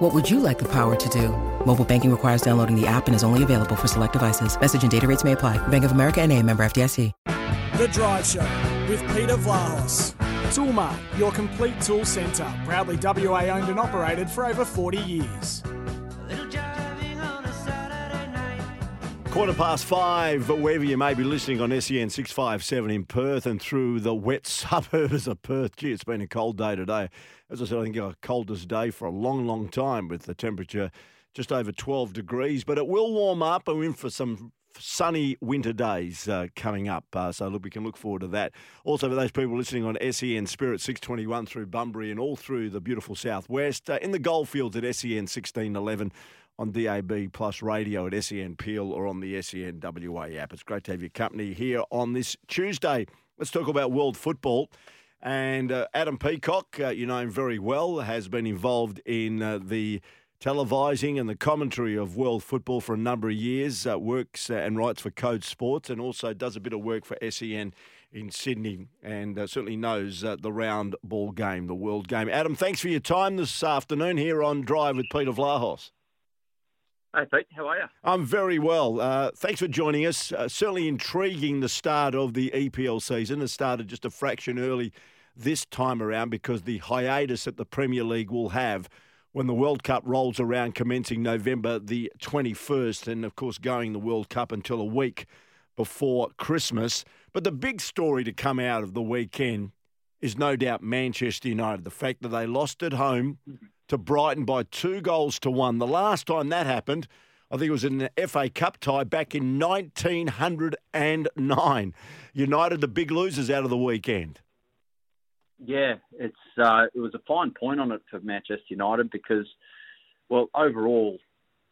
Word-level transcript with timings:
What 0.00 0.14
would 0.14 0.30
you 0.30 0.40
like 0.40 0.58
the 0.58 0.68
power 0.68 0.96
to 0.96 1.08
do? 1.10 1.28
Mobile 1.66 1.84
banking 1.84 2.10
requires 2.10 2.40
downloading 2.40 2.74
the 2.74 2.86
app 2.86 3.06
and 3.06 3.14
is 3.14 3.22
only 3.22 3.42
available 3.42 3.76
for 3.76 3.86
select 3.86 4.14
devices. 4.14 4.58
Message 4.58 4.80
and 4.80 4.90
data 4.90 5.06
rates 5.06 5.24
may 5.24 5.32
apply. 5.32 5.58
Bank 5.68 5.84
of 5.84 5.92
America 5.92 6.22
and 6.22 6.32
a 6.32 6.42
member 6.42 6.62
FDIC. 6.62 7.12
The 7.76 7.86
Drive 7.88 8.24
Show 8.24 8.40
with 8.88 9.00
Peter 9.14 9.36
Vlahos. 9.36 10.14
Toolmart, 10.54 10.96
your 11.18 11.30
complete 11.32 11.78
tool 11.82 12.06
centre. 12.06 12.50
Proudly 12.64 12.96
WA 12.96 13.42
owned 13.50 13.68
and 13.68 13.78
operated 13.78 14.30
for 14.30 14.46
over 14.46 14.64
40 14.64 14.96
years. 15.00 15.62
Quarter 19.30 19.54
past 19.54 19.84
five, 19.84 20.48
wherever 20.48 20.84
you 20.84 20.96
may 20.96 21.14
be 21.14 21.22
listening 21.22 21.60
on 21.60 21.70
SEN 21.70 22.10
657 22.10 22.90
in 22.90 23.04
Perth 23.04 23.46
and 23.46 23.62
through 23.62 24.00
the 24.00 24.12
wet 24.12 24.44
suburbs 24.48 25.28
of 25.28 25.40
Perth. 25.42 25.76
Gee, 25.76 25.92
it's 25.92 26.02
been 26.02 26.20
a 26.20 26.26
cold 26.26 26.58
day 26.58 26.74
today. 26.74 27.08
As 27.48 27.62
I 27.62 27.66
said, 27.66 27.78
I 27.78 27.84
think 27.84 27.96
our 27.96 28.14
coldest 28.22 28.66
day 28.66 28.90
for 28.90 29.06
a 29.06 29.10
long, 29.12 29.46
long 29.46 29.68
time 29.68 30.08
with 30.08 30.22
the 30.22 30.34
temperature 30.34 30.90
just 31.32 31.52
over 31.52 31.70
12 31.70 32.12
degrees. 32.12 32.64
But 32.64 32.76
it 32.76 32.88
will 32.88 33.12
warm 33.12 33.40
up 33.40 33.68
and 33.68 33.78
we're 33.78 33.84
in 33.84 33.92
for 33.92 34.10
some 34.10 34.50
sunny 34.78 35.36
winter 35.40 35.72
days 35.72 36.28
uh, 36.28 36.48
coming 36.56 36.88
up. 36.88 37.04
Uh, 37.12 37.30
so 37.30 37.46
look, 37.46 37.62
we 37.62 37.70
can 37.70 37.84
look 37.84 37.96
forward 37.96 38.22
to 38.22 38.28
that. 38.28 38.52
Also, 38.84 39.08
for 39.08 39.14
those 39.14 39.30
people 39.30 39.56
listening 39.56 39.84
on 39.84 39.96
SEN 40.10 40.46
Spirit 40.46 40.80
621 40.80 41.46
through 41.46 41.66
Bunbury 41.66 42.10
and 42.10 42.18
all 42.18 42.36
through 42.36 42.70
the 42.70 42.80
beautiful 42.80 43.14
southwest, 43.14 43.88
uh, 43.88 43.98
in 44.02 44.10
the 44.10 44.18
goldfields 44.18 44.76
at 44.76 44.82
SEN 44.82 45.26
1611 45.28 46.12
on 46.60 46.72
DAB 46.72 47.32
Plus 47.32 47.62
Radio 47.62 48.06
at 48.06 48.22
SEN 48.22 48.54
Peel 48.54 48.92
or 48.92 49.06
on 49.06 49.20
the 49.20 49.40
SEN 49.40 49.80
WA 49.82 50.24
app. 50.24 50.52
It's 50.52 50.62
great 50.62 50.84
to 50.84 50.90
have 50.90 51.00
your 51.00 51.08
company 51.08 51.54
here 51.54 51.82
on 51.90 52.12
this 52.12 52.36
Tuesday. 52.48 53.06
Let's 53.38 53.50
talk 53.50 53.66
about 53.66 53.92
world 53.92 54.14
football. 54.14 54.70
And 55.22 55.72
uh, 55.72 55.86
Adam 55.94 56.18
Peacock, 56.18 56.78
uh, 56.78 56.88
you 56.88 57.06
know 57.06 57.18
him 57.20 57.30
very 57.30 57.58
well, 57.58 58.00
has 58.00 58.28
been 58.28 58.46
involved 58.46 59.00
in 59.06 59.42
uh, 59.42 59.58
the 59.62 60.02
televising 60.38 61.18
and 61.18 61.30
the 61.30 61.34
commentary 61.34 61.96
of 61.96 62.16
world 62.16 62.42
football 62.42 62.82
for 62.82 62.94
a 62.94 62.98
number 62.98 63.30
of 63.30 63.34
years, 63.34 63.86
uh, 63.86 63.98
works 63.98 64.50
uh, 64.50 64.54
and 64.54 64.76
writes 64.76 65.00
for 65.00 65.10
Code 65.10 65.44
Sports, 65.44 65.88
and 65.88 65.98
also 65.98 66.34
does 66.34 66.56
a 66.56 66.60
bit 66.60 66.74
of 66.74 66.80
work 66.80 67.06
for 67.06 67.16
SEN 67.30 67.72
in 68.12 68.30
Sydney, 68.30 68.88
and 69.02 69.38
uh, 69.38 69.46
certainly 69.46 69.76
knows 69.76 70.20
the 70.20 70.52
round 70.52 70.94
ball 71.02 71.30
game, 71.30 71.68
the 71.68 71.74
world 71.74 72.06
game. 72.06 72.28
Adam, 72.28 72.54
thanks 72.54 72.80
for 72.80 72.88
your 72.88 73.00
time 73.00 73.36
this 73.36 73.62
afternoon 73.62 74.18
here 74.18 74.42
on 74.42 74.60
Drive 74.60 74.96
with 74.96 75.06
Peter 75.10 75.32
Vlahos. 75.32 75.90
Hey, 77.12 77.24
Pete, 77.24 77.46
how 77.56 77.66
are 77.66 77.76
you? 77.76 77.84
I'm 78.04 78.24
very 78.24 78.60
well. 78.60 79.00
Uh, 79.00 79.32
thanks 79.34 79.58
for 79.58 79.66
joining 79.66 80.06
us. 80.06 80.30
Uh, 80.30 80.48
certainly 80.48 80.86
intriguing 80.86 81.58
the 81.58 81.68
start 81.68 82.14
of 82.14 82.34
the 82.34 82.52
EPL 82.54 83.02
season. 83.02 83.42
It 83.42 83.48
started 83.48 83.88
just 83.88 84.04
a 84.04 84.10
fraction 84.10 84.60
early 84.60 84.92
this 85.34 85.66
time 85.66 86.00
around 86.00 86.30
because 86.30 86.62
the 86.62 86.78
hiatus 86.78 87.44
that 87.44 87.56
the 87.56 87.64
Premier 87.64 88.04
League 88.04 88.30
will 88.30 88.50
have 88.50 88.88
when 89.32 89.48
the 89.48 89.54
World 89.54 89.82
Cup 89.82 90.04
rolls 90.06 90.38
around, 90.38 90.76
commencing 90.76 91.20
November 91.20 91.80
the 91.80 92.12
21st, 92.20 93.08
and 93.08 93.24
of 93.24 93.34
course 93.34 93.58
going 93.58 93.92
the 93.92 93.98
World 93.98 94.28
Cup 94.28 94.52
until 94.52 94.80
a 94.80 94.84
week 94.84 95.26
before 95.76 96.28
Christmas. 96.36 97.04
But 97.32 97.42
the 97.42 97.52
big 97.52 97.80
story 97.80 98.22
to 98.22 98.32
come 98.32 98.60
out 98.60 98.84
of 98.84 98.94
the 98.94 99.02
weekend 99.02 99.72
is 100.20 100.38
no 100.38 100.54
doubt 100.54 100.80
Manchester 100.80 101.48
United. 101.48 101.82
The 101.82 101.90
fact 101.90 102.22
that 102.22 102.28
they 102.28 102.46
lost 102.46 102.84
at 102.84 102.92
home. 102.92 103.38
Mm-hmm 103.48 103.66
to 103.90 103.98
Brighton 103.98 104.44
by 104.44 104.62
two 104.62 105.00
goals 105.00 105.38
to 105.40 105.50
one. 105.50 105.78
The 105.78 105.86
last 105.86 106.28
time 106.28 106.48
that 106.48 106.66
happened, 106.66 107.06
I 107.50 107.56
think 107.56 107.68
it 107.68 107.72
was 107.72 107.84
in 107.84 107.98
the 107.98 108.10
FA 108.28 108.48
Cup 108.48 108.78
tie 108.78 109.02
back 109.04 109.34
in 109.34 109.58
1909. 109.58 111.94
United, 112.32 112.80
the 112.80 112.88
big 112.88 113.10
losers 113.10 113.50
out 113.50 113.64
of 113.64 113.70
the 113.70 113.76
weekend. 113.76 114.40
Yeah, 115.58 115.96
it's 116.12 116.36
uh, 116.56 116.86
it 116.94 117.00
was 117.00 117.12
a 117.14 117.20
fine 117.26 117.50
point 117.50 117.80
on 117.80 117.90
it 117.92 118.00
for 118.10 118.20
Manchester 118.20 118.62
United 118.68 119.10
because, 119.10 119.46
well, 120.28 120.48
overall, 120.54 121.18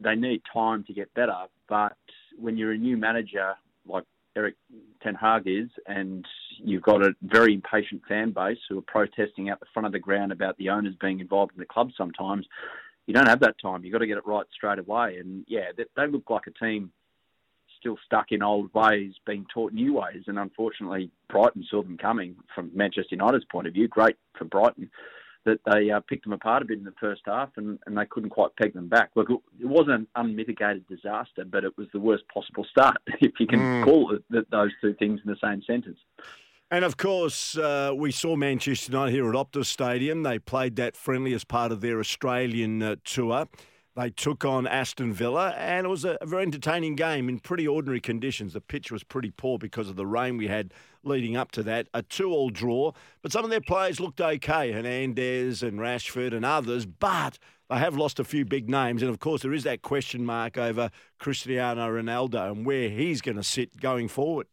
they 0.00 0.16
need 0.16 0.42
time 0.52 0.84
to 0.84 0.92
get 0.92 1.14
better. 1.14 1.44
But 1.68 1.96
when 2.36 2.56
you're 2.56 2.72
a 2.72 2.78
new 2.78 2.96
manager 2.96 3.54
like 3.86 4.02
Erik 4.38 4.54
Ten 5.02 5.16
Hag 5.16 5.42
is, 5.46 5.68
and 5.86 6.24
you've 6.58 6.82
got 6.82 7.02
a 7.02 7.12
very 7.22 7.52
impatient 7.54 8.02
fan 8.08 8.30
base 8.30 8.58
who 8.68 8.78
are 8.78 8.82
protesting 8.82 9.50
out 9.50 9.58
the 9.58 9.66
front 9.74 9.86
of 9.86 9.92
the 9.92 9.98
ground 9.98 10.30
about 10.30 10.56
the 10.58 10.68
owners 10.68 10.94
being 11.00 11.18
involved 11.18 11.52
in 11.54 11.58
the 11.58 11.66
club 11.66 11.90
sometimes. 11.96 12.46
You 13.06 13.14
don't 13.14 13.28
have 13.28 13.40
that 13.40 13.56
time. 13.60 13.82
You've 13.82 13.92
got 13.92 13.98
to 13.98 14.06
get 14.06 14.18
it 14.18 14.26
right 14.26 14.46
straight 14.54 14.78
away. 14.78 15.16
And 15.18 15.44
yeah, 15.48 15.72
they, 15.76 15.84
they 15.96 16.06
look 16.06 16.30
like 16.30 16.46
a 16.46 16.64
team 16.64 16.92
still 17.80 17.96
stuck 18.06 18.30
in 18.30 18.42
old 18.42 18.72
ways, 18.74 19.14
being 19.26 19.44
taught 19.52 19.72
new 19.72 19.94
ways. 19.94 20.24
And 20.28 20.38
unfortunately, 20.38 21.10
Brighton 21.28 21.66
saw 21.68 21.82
them 21.82 21.98
coming 21.98 22.36
from 22.54 22.70
Manchester 22.74 23.16
United's 23.16 23.44
point 23.50 23.66
of 23.66 23.74
view. 23.74 23.88
Great 23.88 24.16
for 24.36 24.44
Brighton 24.44 24.88
that 25.48 25.60
they 25.70 25.90
uh, 25.90 26.00
picked 26.00 26.24
them 26.24 26.32
apart 26.32 26.62
a 26.62 26.64
bit 26.64 26.78
in 26.78 26.84
the 26.84 26.94
first 27.00 27.22
half 27.26 27.50
and, 27.56 27.78
and 27.86 27.96
they 27.96 28.06
couldn't 28.06 28.30
quite 28.30 28.54
peg 28.56 28.74
them 28.74 28.88
back. 28.88 29.10
Look, 29.14 29.30
it, 29.30 29.66
wasn't 29.66 29.90
an 29.90 30.06
unmitigated 30.16 30.86
disaster, 30.86 31.44
but 31.44 31.64
it 31.64 31.76
was 31.76 31.88
the 31.92 32.00
worst 32.00 32.24
possible 32.32 32.64
start, 32.70 32.96
if 33.20 33.32
you 33.38 33.46
can 33.46 33.60
mm. 33.60 33.84
call 33.84 34.14
it 34.14 34.50
those 34.50 34.70
two 34.80 34.94
things 34.94 35.20
in 35.24 35.30
the 35.30 35.38
same 35.42 35.62
sentence. 35.66 35.98
And 36.70 36.84
of 36.84 36.98
course, 36.98 37.56
uh, 37.56 37.92
we 37.96 38.12
saw 38.12 38.36
Manchester 38.36 38.92
United 38.92 39.12
here 39.12 39.28
at 39.28 39.34
Optus 39.34 39.66
Stadium. 39.66 40.22
They 40.22 40.38
played 40.38 40.76
that 40.76 40.96
friendly 40.96 41.32
as 41.32 41.42
part 41.42 41.72
of 41.72 41.80
their 41.80 41.98
Australian 41.98 42.82
uh, 42.82 42.96
tour. 43.04 43.46
They 43.96 44.10
took 44.10 44.44
on 44.44 44.66
Aston 44.66 45.12
Villa, 45.12 45.54
and 45.56 45.86
it 45.86 45.88
was 45.88 46.04
a, 46.04 46.18
very 46.22 46.42
entertaining 46.42 46.94
game 46.94 47.28
in 47.28 47.40
pretty 47.40 47.66
ordinary 47.66 48.00
conditions. 48.00 48.52
The 48.52 48.60
pitch 48.60 48.92
was 48.92 49.02
pretty 49.02 49.30
poor 49.30 49.58
because 49.58 49.88
of 49.88 49.96
the 49.96 50.06
rain 50.06 50.36
we 50.36 50.46
had 50.46 50.72
leading 51.08 51.36
up 51.36 51.50
to 51.52 51.62
that. 51.64 51.88
A 51.92 52.02
two-all 52.02 52.50
draw, 52.50 52.92
but 53.22 53.32
some 53.32 53.44
of 53.44 53.50
their 53.50 53.60
players 53.60 53.98
looked 53.98 54.20
okay, 54.20 54.72
Fernandes 54.72 55.62
and 55.62 55.80
Rashford 55.80 56.32
and 56.32 56.44
others, 56.44 56.86
but 56.86 57.38
they 57.68 57.78
have 57.78 57.96
lost 57.96 58.20
a 58.20 58.24
few 58.24 58.44
big 58.44 58.70
names, 58.70 59.02
and 59.02 59.10
of 59.10 59.18
course 59.18 59.42
there 59.42 59.52
is 59.52 59.64
that 59.64 59.82
question 59.82 60.24
mark 60.24 60.56
over 60.56 60.90
Cristiano 61.18 61.88
Ronaldo 61.88 62.52
and 62.52 62.64
where 62.64 62.88
he's 62.88 63.20
going 63.20 63.36
to 63.36 63.42
sit 63.42 63.80
going 63.80 64.08
forward. 64.08 64.46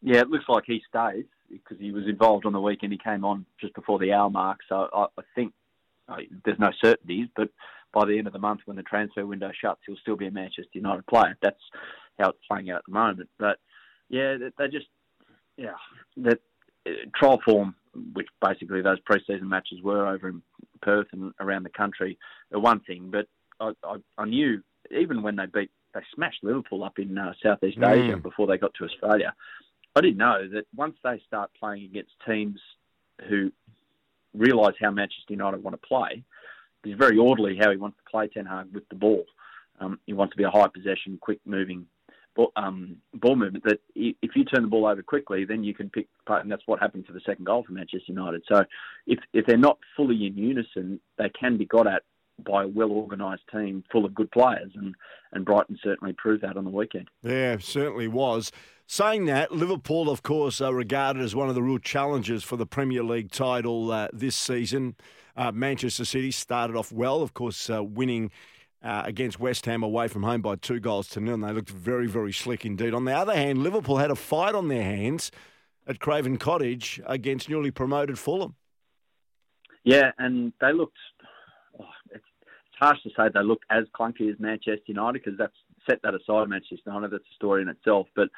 Yeah, 0.00 0.20
it 0.20 0.30
looks 0.30 0.44
like 0.48 0.64
he 0.66 0.80
stays 0.88 1.24
because 1.50 1.78
he 1.78 1.90
was 1.90 2.06
involved 2.06 2.46
on 2.46 2.52
the 2.52 2.60
weekend. 2.60 2.92
He 2.92 2.98
came 2.98 3.24
on 3.24 3.44
just 3.60 3.74
before 3.74 3.98
the 3.98 4.12
hour 4.12 4.30
mark, 4.30 4.58
so 4.68 4.88
I, 4.92 5.06
I 5.18 5.22
think 5.34 5.52
there's 6.44 6.58
no 6.58 6.70
certainties, 6.82 7.28
but 7.36 7.50
by 7.92 8.04
the 8.04 8.16
end 8.16 8.26
of 8.26 8.32
the 8.32 8.38
month 8.38 8.60
when 8.66 8.76
the 8.76 8.82
transfer 8.82 9.26
window 9.26 9.50
shuts, 9.60 9.80
he'll 9.86 9.96
still 9.96 10.16
be 10.16 10.26
a 10.26 10.30
Manchester 10.30 10.70
United 10.72 11.06
player. 11.06 11.36
That's 11.42 11.60
how 12.18 12.30
it's 12.30 12.38
playing 12.48 12.70
out 12.70 12.78
at 12.78 12.86
the 12.86 12.92
moment. 12.92 13.28
But 13.38 13.58
yeah, 14.08 14.36
they 14.56 14.68
just 14.68 14.86
yeah 15.58 15.74
that 16.16 16.40
uh, 16.86 16.90
trial 17.14 17.40
form, 17.44 17.74
which 18.14 18.28
basically 18.40 18.80
those 18.80 19.00
pre-season 19.00 19.48
matches 19.48 19.82
were 19.82 20.06
over 20.06 20.28
in 20.28 20.42
Perth 20.80 21.08
and 21.12 21.32
around 21.40 21.64
the 21.64 21.70
country, 21.70 22.18
are 22.52 22.60
one 22.60 22.80
thing. 22.80 23.10
But 23.10 23.26
I, 23.60 23.72
I, 23.84 23.96
I 24.16 24.24
knew 24.24 24.62
even 24.90 25.22
when 25.22 25.36
they 25.36 25.46
beat 25.46 25.70
they 25.94 26.00
smashed 26.14 26.42
Liverpool 26.44 26.84
up 26.84 26.98
in 26.98 27.16
uh, 27.16 27.32
Southeast 27.42 27.78
mm. 27.78 27.88
Asia 27.88 28.16
before 28.16 28.46
they 28.46 28.58
got 28.58 28.74
to 28.74 28.84
Australia. 28.84 29.34
I 29.96 30.00
didn't 30.00 30.18
know 30.18 30.46
that 30.52 30.66
once 30.76 30.96
they 31.02 31.20
start 31.26 31.50
playing 31.58 31.84
against 31.84 32.12
teams 32.26 32.60
who 33.28 33.50
realise 34.34 34.76
how 34.80 34.90
Manchester 34.90 35.32
United 35.32 35.62
want 35.62 35.80
to 35.80 35.86
play, 35.86 36.22
he's 36.84 36.96
very 36.96 37.18
orderly 37.18 37.56
how 37.56 37.70
he 37.70 37.76
wants 37.76 37.96
to 37.96 38.10
play 38.10 38.28
Ten 38.28 38.46
Hag 38.46 38.72
with 38.72 38.88
the 38.90 38.94
ball. 38.94 39.24
Um, 39.80 39.98
he 40.06 40.12
wants 40.12 40.32
to 40.32 40.36
be 40.36 40.44
a 40.44 40.50
high 40.50 40.68
possession, 40.68 41.18
quick 41.20 41.40
moving 41.44 41.86
ball, 42.38 42.52
um, 42.56 42.96
ball 43.14 43.36
movement. 43.36 43.64
That 43.64 43.80
if 43.94 44.30
you 44.34 44.44
turn 44.44 44.62
the 44.62 44.68
ball 44.68 44.86
over 44.86 45.02
quickly, 45.02 45.44
then 45.44 45.64
you 45.64 45.74
can 45.74 45.90
pick 45.90 46.06
part, 46.24 46.42
and 46.42 46.50
that's 46.50 46.62
what 46.66 46.80
happened 46.80 47.04
for 47.06 47.12
the 47.12 47.20
second 47.26 47.44
goal 47.44 47.64
for 47.66 47.72
Manchester 47.72 48.12
United. 48.12 48.42
So 48.50 48.64
if 49.06 49.18
if 49.34 49.44
they're 49.44 49.58
not 49.58 49.78
fully 49.96 50.26
in 50.26 50.38
unison, 50.38 51.00
they 51.18 51.30
can 51.38 51.58
be 51.58 51.66
got 51.66 51.86
at 51.86 52.02
by 52.46 52.64
a 52.64 52.68
well 52.68 52.92
organised 52.92 53.42
team 53.52 53.84
full 53.90 54.04
of 54.04 54.14
good 54.14 54.30
players, 54.30 54.70
and, 54.76 54.94
and 55.32 55.44
Brighton 55.44 55.78
certainly 55.82 56.14
proved 56.14 56.44
that 56.44 56.56
on 56.56 56.64
the 56.64 56.70
weekend. 56.70 57.08
Yeah, 57.22 57.58
certainly 57.58 58.08
was. 58.08 58.52
Saying 58.86 59.26
that, 59.26 59.52
Liverpool, 59.52 60.08
of 60.08 60.22
course, 60.22 60.62
are 60.62 60.72
regarded 60.72 61.22
as 61.22 61.34
one 61.34 61.50
of 61.50 61.54
the 61.54 61.62
real 61.62 61.78
challengers 61.78 62.42
for 62.42 62.56
the 62.56 62.64
Premier 62.64 63.02
League 63.02 63.30
title 63.30 63.90
uh, 63.90 64.08
this 64.14 64.34
season. 64.34 64.96
Uh, 65.36 65.52
Manchester 65.52 66.06
City 66.06 66.30
started 66.30 66.74
off 66.74 66.90
well, 66.90 67.20
of 67.20 67.34
course, 67.34 67.68
uh, 67.68 67.84
winning 67.84 68.30
uh, 68.82 69.02
against 69.04 69.40
West 69.40 69.66
Ham 69.66 69.82
away 69.82 70.08
from 70.08 70.22
home 70.22 70.40
by 70.40 70.56
two 70.56 70.80
goals 70.80 71.08
to 71.08 71.20
nil, 71.20 71.34
and 71.34 71.44
they 71.44 71.52
looked 71.52 71.70
very, 71.70 72.06
very 72.06 72.32
slick 72.32 72.64
indeed. 72.64 72.94
On 72.94 73.04
the 73.04 73.12
other 73.12 73.34
hand, 73.34 73.62
Liverpool 73.62 73.98
had 73.98 74.10
a 74.10 74.16
fight 74.16 74.54
on 74.54 74.68
their 74.68 74.84
hands 74.84 75.30
at 75.86 75.98
Craven 75.98 76.36
Cottage 76.36 77.00
against 77.06 77.48
newly 77.48 77.70
promoted 77.70 78.18
Fulham. 78.18 78.54
Yeah, 79.84 80.10
and 80.18 80.52
they 80.60 80.72
looked. 80.72 80.98
Oh, 81.80 81.84
it's, 82.10 82.24
it's 82.42 82.76
harsh 82.78 83.02
to 83.02 83.10
say 83.10 83.30
they 83.32 83.42
looked 83.42 83.64
as 83.70 83.84
clunky 83.98 84.30
as 84.30 84.38
Manchester 84.38 84.82
United 84.86 85.22
because 85.24 85.38
that's 85.38 85.54
set 85.88 86.00
that 86.02 86.14
aside. 86.14 86.48
Manchester 86.48 86.76
United, 86.86 87.10
that's 87.10 87.24
a 87.24 87.34
story 87.34 87.62
in 87.62 87.68
itself. 87.68 88.06
But 88.14 88.28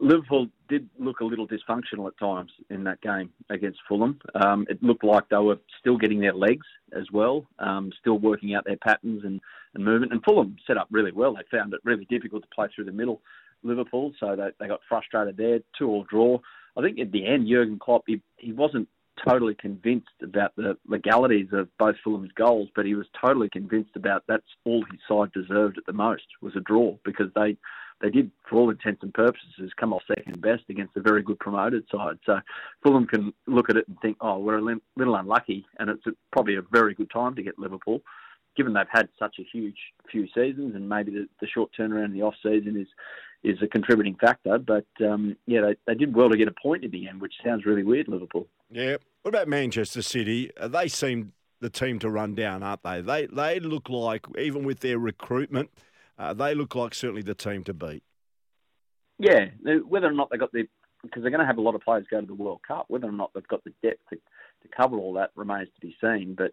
Liverpool 0.00 0.48
did 0.68 0.88
look 0.98 1.20
a 1.20 1.24
little 1.24 1.46
dysfunctional 1.46 2.08
at 2.08 2.18
times 2.18 2.50
in 2.68 2.84
that 2.84 3.00
game 3.00 3.30
against 3.48 3.78
Fulham. 3.88 4.18
Um, 4.34 4.66
it 4.68 4.82
looked 4.82 5.04
like 5.04 5.28
they 5.28 5.36
were 5.36 5.58
still 5.78 5.96
getting 5.96 6.20
their 6.20 6.34
legs 6.34 6.66
as 6.92 7.10
well, 7.12 7.46
um, 7.58 7.92
still 8.00 8.18
working 8.18 8.54
out 8.54 8.64
their 8.64 8.76
patterns 8.76 9.22
and, 9.24 9.40
and 9.74 9.84
movement. 9.84 10.12
And 10.12 10.22
Fulham 10.24 10.56
set 10.66 10.76
up 10.76 10.88
really 10.90 11.12
well. 11.12 11.34
They 11.34 11.56
found 11.56 11.74
it 11.74 11.80
really 11.84 12.06
difficult 12.06 12.42
to 12.42 12.48
play 12.54 12.66
through 12.74 12.86
the 12.86 12.92
middle, 12.92 13.20
Liverpool, 13.62 14.12
so 14.18 14.34
they, 14.36 14.48
they 14.58 14.68
got 14.68 14.80
frustrated 14.88 15.36
there. 15.36 15.60
Two 15.78 15.88
all 15.88 16.04
draw. 16.04 16.38
I 16.76 16.82
think 16.82 16.98
at 16.98 17.12
the 17.12 17.26
end, 17.26 17.46
Jurgen 17.48 17.78
Klopp, 17.78 18.02
he, 18.06 18.20
he 18.36 18.52
wasn't 18.52 18.88
totally 19.26 19.54
convinced 19.54 20.08
about 20.22 20.56
the 20.56 20.76
legalities 20.86 21.48
of 21.52 21.68
both 21.78 21.94
Fulham's 22.02 22.32
goals, 22.32 22.68
but 22.74 22.84
he 22.84 22.94
was 22.94 23.06
totally 23.20 23.48
convinced 23.48 23.94
about 23.94 24.24
that's 24.26 24.42
all 24.64 24.84
his 24.90 25.00
side 25.08 25.32
deserved 25.32 25.78
at 25.78 25.86
the 25.86 25.92
most 25.92 26.24
was 26.42 26.56
a 26.56 26.60
draw 26.60 26.96
because 27.04 27.28
they 27.36 27.56
they 28.04 28.10
did, 28.10 28.30
for 28.48 28.56
all 28.56 28.70
intents 28.70 29.02
and 29.02 29.14
purposes, 29.14 29.72
come 29.80 29.94
off 29.94 30.02
second 30.06 30.38
best 30.42 30.64
against 30.68 30.94
a 30.96 31.00
very 31.00 31.22
good 31.22 31.38
promoted 31.38 31.84
side. 31.90 32.18
So 32.26 32.38
Fulham 32.82 33.06
can 33.06 33.32
look 33.46 33.70
at 33.70 33.78
it 33.78 33.88
and 33.88 33.98
think, 34.00 34.18
oh, 34.20 34.38
we're 34.38 34.58
a 34.58 34.78
little 34.96 35.16
unlucky, 35.16 35.64
and 35.78 35.88
it's 35.88 36.04
probably 36.30 36.56
a 36.56 36.62
very 36.70 36.94
good 36.94 37.10
time 37.10 37.34
to 37.34 37.42
get 37.42 37.58
Liverpool, 37.58 38.02
given 38.58 38.74
they've 38.74 38.84
had 38.90 39.08
such 39.18 39.36
a 39.38 39.46
huge 39.50 39.78
few 40.10 40.26
seasons, 40.34 40.74
and 40.74 40.86
maybe 40.86 41.12
the, 41.12 41.26
the 41.40 41.46
short 41.46 41.70
turnaround 41.78 42.06
in 42.06 42.12
the 42.12 42.22
off 42.22 42.34
season 42.42 42.76
is 42.78 42.88
is 43.42 43.60
a 43.62 43.66
contributing 43.66 44.16
factor. 44.20 44.58
But 44.58 44.86
um, 45.00 45.36
yeah, 45.46 45.62
they, 45.62 45.76
they 45.86 45.94
did 45.94 46.14
well 46.14 46.28
to 46.28 46.36
get 46.36 46.48
a 46.48 46.54
point 46.62 46.84
in 46.84 46.90
the 46.90 47.08
end, 47.08 47.22
which 47.22 47.34
sounds 47.42 47.64
really 47.64 47.84
weird, 47.84 48.08
Liverpool. 48.08 48.46
Yeah. 48.70 48.96
What 49.22 49.34
about 49.34 49.48
Manchester 49.48 50.02
City? 50.02 50.50
Uh, 50.58 50.68
they 50.68 50.88
seem 50.88 51.32
the 51.60 51.70
team 51.70 51.98
to 52.00 52.10
run 52.10 52.34
down, 52.34 52.62
aren't 52.62 52.82
they? 52.82 53.00
They 53.00 53.26
they 53.26 53.60
look 53.60 53.88
like 53.88 54.26
even 54.38 54.64
with 54.64 54.80
their 54.80 54.98
recruitment 54.98 55.70
uh, 56.18 56.34
they 56.34 56.54
look 56.54 56.74
like 56.74 56.94
certainly 56.94 57.22
the 57.22 57.34
team 57.34 57.64
to 57.64 57.74
beat. 57.74 58.02
Yeah, 59.18 59.46
whether 59.86 60.06
or 60.06 60.12
not 60.12 60.30
they 60.30 60.36
got 60.36 60.52
the 60.52 60.66
because 61.02 61.22
they're 61.22 61.30
going 61.30 61.40
to 61.40 61.46
have 61.46 61.58
a 61.58 61.62
lot 61.62 61.74
of 61.74 61.82
players 61.82 62.06
go 62.10 62.20
to 62.20 62.26
the 62.26 62.34
World 62.34 62.60
Cup. 62.66 62.86
Whether 62.88 63.08
or 63.08 63.12
not 63.12 63.30
they've 63.34 63.46
got 63.46 63.62
the 63.64 63.72
depth 63.82 64.00
to, 64.10 64.16
to 64.16 64.68
cover 64.74 64.96
all 64.96 65.12
that 65.14 65.30
remains 65.36 65.68
to 65.74 65.86
be 65.86 65.96
seen. 66.00 66.34
But 66.36 66.52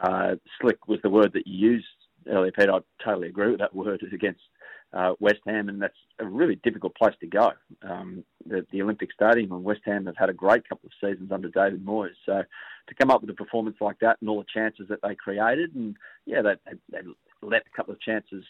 uh, 0.00 0.36
slick 0.60 0.86
was 0.86 1.00
the 1.02 1.10
word 1.10 1.32
that 1.32 1.46
you 1.46 1.70
used 1.70 1.86
earlier, 2.28 2.52
Peter. 2.52 2.72
I 2.72 2.80
totally 3.02 3.28
agree 3.28 3.50
with 3.50 3.60
that 3.60 3.74
word. 3.74 4.02
Is 4.06 4.12
against 4.12 4.42
uh, 4.92 5.12
West 5.18 5.40
Ham, 5.46 5.68
and 5.68 5.80
that's 5.80 5.96
a 6.18 6.26
really 6.26 6.56
difficult 6.56 6.94
place 6.94 7.14
to 7.20 7.26
go. 7.26 7.52
Um, 7.82 8.24
the, 8.46 8.66
the, 8.70 8.82
Olympic 8.82 9.10
Stadium 9.12 9.52
and 9.52 9.64
West 9.64 9.80
Ham 9.84 10.06
have 10.06 10.16
had 10.16 10.30
a 10.30 10.34
great 10.34 10.68
couple 10.68 10.88
of 10.88 10.92
seasons 11.08 11.32
under 11.32 11.48
David 11.48 11.84
Moyes. 11.84 12.10
So 12.24 12.42
to 12.88 12.94
come 12.94 13.10
up 13.10 13.20
with 13.20 13.30
a 13.30 13.34
performance 13.34 13.76
like 13.80 13.98
that 14.00 14.18
and 14.20 14.30
all 14.30 14.38
the 14.38 14.46
chances 14.52 14.86
that 14.88 15.00
they 15.02 15.14
created, 15.14 15.74
and 15.74 15.96
yeah, 16.24 16.42
they, 16.42 16.54
they, 16.66 16.78
they 16.92 17.08
let 17.42 17.62
a 17.66 17.76
couple 17.76 17.92
of 17.92 18.00
chances 18.00 18.44